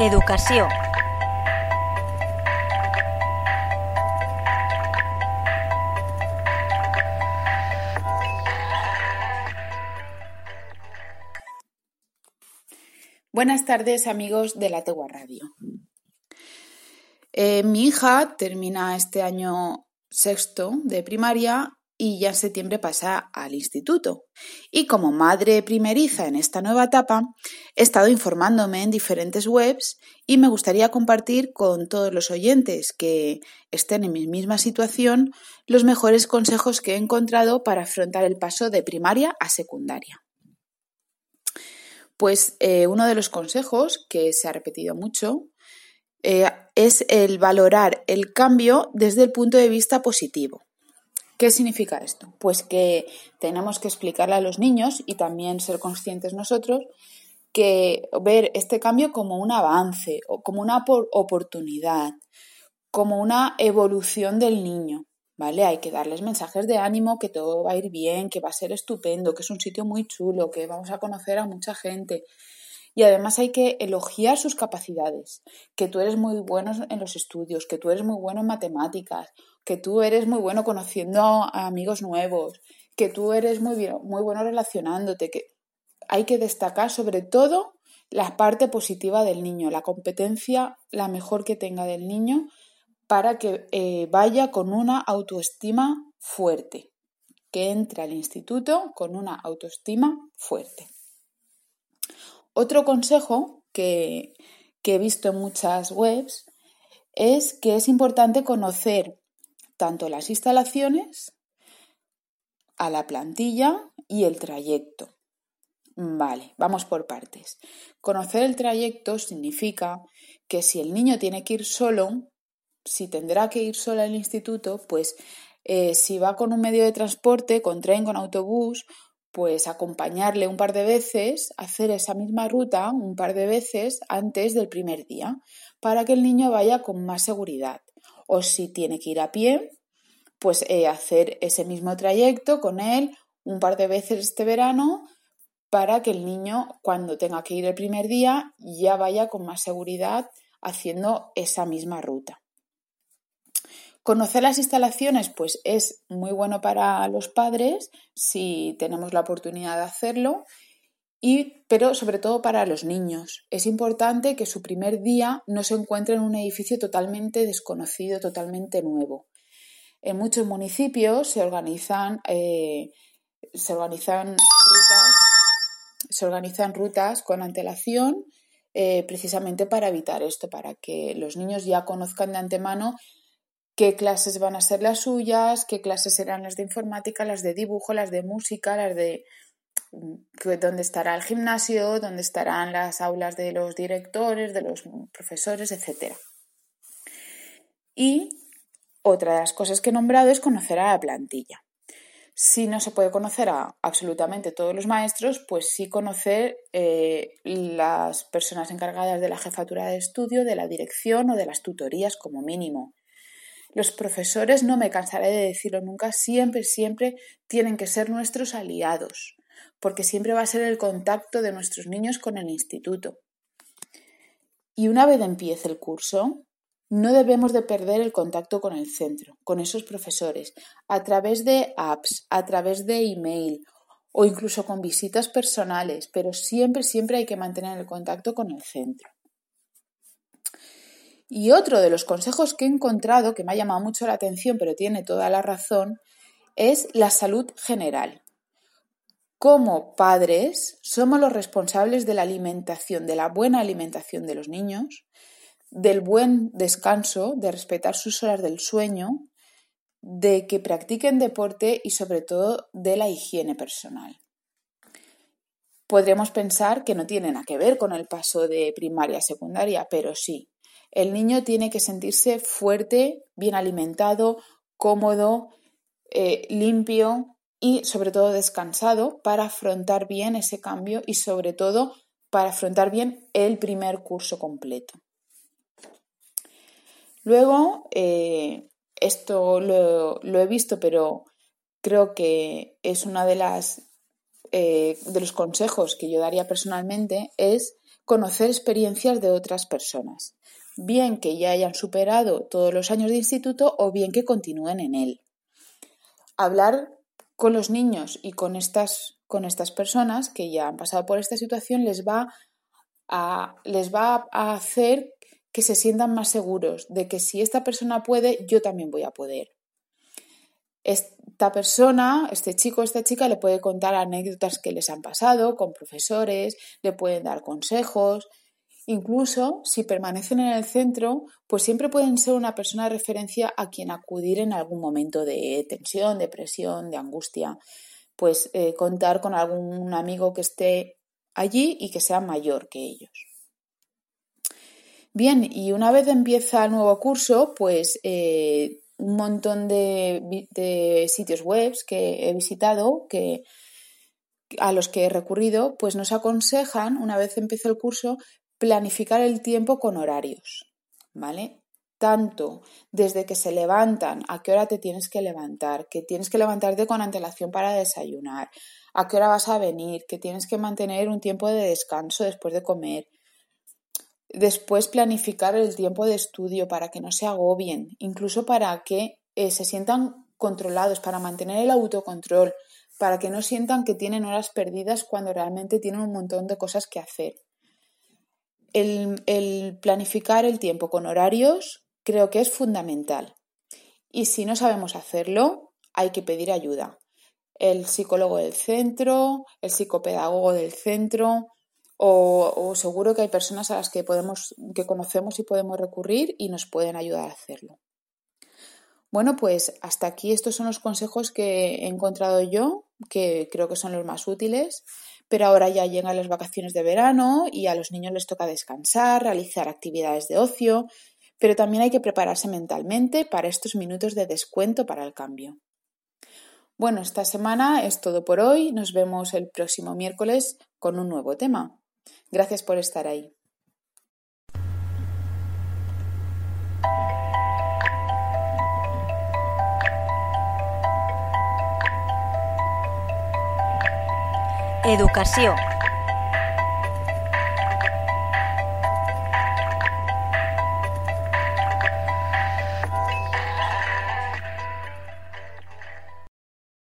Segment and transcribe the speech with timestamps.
[0.00, 0.68] Educació.
[13.32, 15.52] Buenas tardes amigos de la Tegua Radio.
[17.32, 23.54] Eh, mi hija termina este año sexto de primaria y ya en septiembre pasa al
[23.54, 24.24] instituto.
[24.70, 27.22] Y como madre primeriza en esta nueva etapa,
[27.74, 33.40] he estado informándome en diferentes webs y me gustaría compartir con todos los oyentes que
[33.72, 35.32] estén en mi misma situación
[35.66, 40.22] los mejores consejos que he encontrado para afrontar el paso de primaria a secundaria.
[42.16, 45.46] Pues eh, uno de los consejos que se ha repetido mucho
[46.22, 50.67] eh, es el valorar el cambio desde el punto de vista positivo.
[51.38, 52.34] ¿Qué significa esto?
[52.40, 53.06] Pues que
[53.38, 56.80] tenemos que explicarle a los niños y también ser conscientes nosotros
[57.52, 62.12] que ver este cambio como un avance o como una oportunidad,
[62.90, 65.04] como una evolución del niño,
[65.36, 65.64] ¿vale?
[65.64, 68.52] Hay que darles mensajes de ánimo, que todo va a ir bien, que va a
[68.52, 72.24] ser estupendo, que es un sitio muy chulo, que vamos a conocer a mucha gente.
[72.94, 75.42] Y además hay que elogiar sus capacidades,
[75.76, 79.28] que tú eres muy bueno en los estudios, que tú eres muy bueno en matemáticas,
[79.68, 82.58] que tú eres muy bueno conociendo a amigos nuevos,
[82.96, 85.52] que tú eres muy, bien, muy bueno relacionándote, que
[86.08, 87.74] hay que destacar sobre todo
[88.08, 92.48] la parte positiva del niño, la competencia, la mejor que tenga del niño
[93.06, 96.90] para que eh, vaya con una autoestima fuerte,
[97.50, 100.88] que entre al instituto con una autoestima fuerte.
[102.54, 104.32] Otro consejo que,
[104.80, 106.46] que he visto en muchas webs
[107.14, 109.18] es que es importante conocer
[109.78, 111.32] tanto las instalaciones,
[112.76, 115.08] a la plantilla y el trayecto.
[115.96, 117.58] Vale, vamos por partes.
[118.00, 120.00] Conocer el trayecto significa
[120.46, 122.30] que si el niño tiene que ir solo,
[122.84, 125.16] si tendrá que ir sola al instituto, pues
[125.64, 128.86] eh, si va con un medio de transporte, con tren, con autobús,
[129.32, 134.54] pues acompañarle un par de veces, hacer esa misma ruta un par de veces antes
[134.54, 135.36] del primer día,
[135.80, 137.80] para que el niño vaya con más seguridad.
[138.26, 139.70] O si tiene que ir a pie,
[140.38, 145.06] pues eh, hacer ese mismo trayecto con él un par de veces este verano
[145.70, 149.62] para que el niño cuando tenga que ir el primer día ya vaya con más
[149.62, 152.40] seguridad haciendo esa misma ruta.
[154.02, 159.82] Conocer las instalaciones pues es muy bueno para los padres si tenemos la oportunidad de
[159.82, 160.46] hacerlo,
[161.20, 163.46] y, pero sobre todo para los niños.
[163.50, 168.82] Es importante que su primer día no se encuentre en un edificio totalmente desconocido, totalmente
[168.82, 169.26] nuevo.
[170.02, 172.90] En muchos municipios se organizan, eh,
[173.52, 175.14] se organizan rutas,
[176.10, 178.24] se organizan rutas con antelación
[178.74, 182.94] eh, precisamente para evitar esto, para que los niños ya conozcan de antemano
[183.74, 187.54] qué clases van a ser las suyas, qué clases serán las de informática, las de
[187.54, 189.24] dibujo, las de música, las de
[189.90, 196.14] dónde estará el gimnasio, dónde estarán las aulas de los directores, de los profesores, etc.
[197.94, 198.30] Y
[199.08, 201.64] otra de las cosas que he nombrado es conocer a la plantilla.
[202.34, 208.24] Si no se puede conocer a absolutamente todos los maestros, pues sí conocer eh, las
[208.26, 212.40] personas encargadas de la jefatura de estudio, de la dirección o de las tutorías como
[212.40, 212.94] mínimo.
[213.74, 217.16] Los profesores, no me cansaré de decirlo nunca, siempre, siempre
[217.48, 219.36] tienen que ser nuestros aliados,
[219.80, 223.18] porque siempre va a ser el contacto de nuestros niños con el instituto.
[224.76, 226.44] Y una vez empiece el curso,
[226.90, 230.54] no debemos de perder el contacto con el centro, con esos profesores,
[230.88, 233.64] a través de apps, a través de email
[234.12, 238.62] o incluso con visitas personales, pero siempre, siempre hay que mantener el contacto con el
[238.62, 239.10] centro.
[241.28, 244.56] Y otro de los consejos que he encontrado, que me ha llamado mucho la atención,
[244.58, 245.98] pero tiene toda la razón,
[246.56, 248.22] es la salud general.
[249.38, 255.04] Como padres somos los responsables de la alimentación, de la buena alimentación de los niños,
[255.70, 259.28] del buen descanso, de respetar sus horas del sueño,
[260.00, 264.16] de que practiquen deporte y sobre todo de la higiene personal.
[265.86, 269.88] Podríamos pensar que no tiene nada que ver con el paso de primaria a secundaria,
[269.90, 270.50] pero sí,
[270.90, 274.38] el niño tiene que sentirse fuerte, bien alimentado,
[274.76, 275.48] cómodo,
[276.10, 281.94] eh, limpio y sobre todo descansado para afrontar bien ese cambio y sobre todo
[282.30, 284.94] para afrontar bien el primer curso completo.
[287.28, 291.26] Luego, eh, esto lo, he visto, pero
[291.82, 293.82] creo que es una de las
[294.50, 297.76] eh, de los consejos que yo daría personalmente es
[298.06, 300.36] conocer experiencias de otras personas,
[300.78, 304.94] bien que ya hayan superado todos los años de instituto o bien que continúen en
[304.94, 305.20] él.
[306.38, 306.94] Hablar
[307.36, 311.36] con los niños y con estas, con estas personas que ya han pasado por esta
[311.36, 312.32] situación les va
[313.64, 315.14] les va a hacer
[315.52, 319.10] que se sientan más seguros de que si esta persona puede, yo también voy a
[319.10, 319.48] poder.
[320.84, 325.72] Esta persona, este chico esta chica le puede contar anécdotas que les han pasado con
[325.72, 328.28] profesores, le pueden dar consejos.
[328.86, 333.68] Incluso si permanecen en el centro, pues siempre pueden ser una persona de referencia a
[333.68, 337.58] quien acudir en algún momento de tensión, depresión, de angustia.
[338.16, 340.96] Pues eh, contar con algún amigo que esté
[341.34, 343.10] allí y que sea mayor que ellos.
[345.14, 351.74] Bien, y una vez empieza el nuevo curso, pues eh, un montón de, sitios web
[351.86, 353.42] que he visitado, que,
[354.58, 358.18] a los que he recurrido, pues nos aconsejan, una vez empieza el curso,
[358.58, 360.66] planificar el tiempo con horarios,
[361.14, 361.62] ¿vale?
[361.98, 362.62] Tanto
[362.92, 366.86] desde que se levantan, a qué hora te tienes que levantar, que tienes que levantarte
[366.86, 368.50] con antelación para desayunar,
[368.94, 372.54] a qué hora vas a venir, que tienes que mantener un tiempo de descanso después
[372.54, 373.06] de comer,
[374.28, 379.50] Después planificar el tiempo de estudio para que no se agobien, incluso para que eh,
[379.50, 382.52] se sientan controlados, para mantener el autocontrol,
[382.98, 386.86] para que no sientan que tienen horas perdidas cuando realmente tienen un montón de cosas
[386.86, 387.34] que hacer.
[388.72, 393.34] El, el planificar el tiempo con horarios creo que es fundamental.
[394.10, 396.98] Y si no sabemos hacerlo, hay que pedir ayuda.
[397.54, 401.48] El psicólogo del centro, el psicopedagogo del centro,
[402.00, 406.48] o, seguro que hay personas a las que podemos, que conocemos y podemos recurrir y
[406.48, 407.80] nos pueden ayudar a hacerlo.
[409.10, 413.76] Bueno, pues hasta aquí estos son los consejos que he encontrado yo, que creo que
[413.76, 414.84] son los más útiles,
[415.28, 419.22] pero ahora ya llegan las vacaciones de verano y a los niños les toca descansar,
[419.22, 420.86] realizar actividades de ocio,
[421.38, 425.58] pero también hay que prepararse mentalmente para estos minutos de descuento para el cambio.
[426.76, 431.36] Bueno, esta semana es todo por hoy, nos vemos el próximo miércoles con un nuevo
[431.36, 431.78] tema.
[432.30, 433.34] Gracias por estar ahí.
[444.84, 445.54] Educación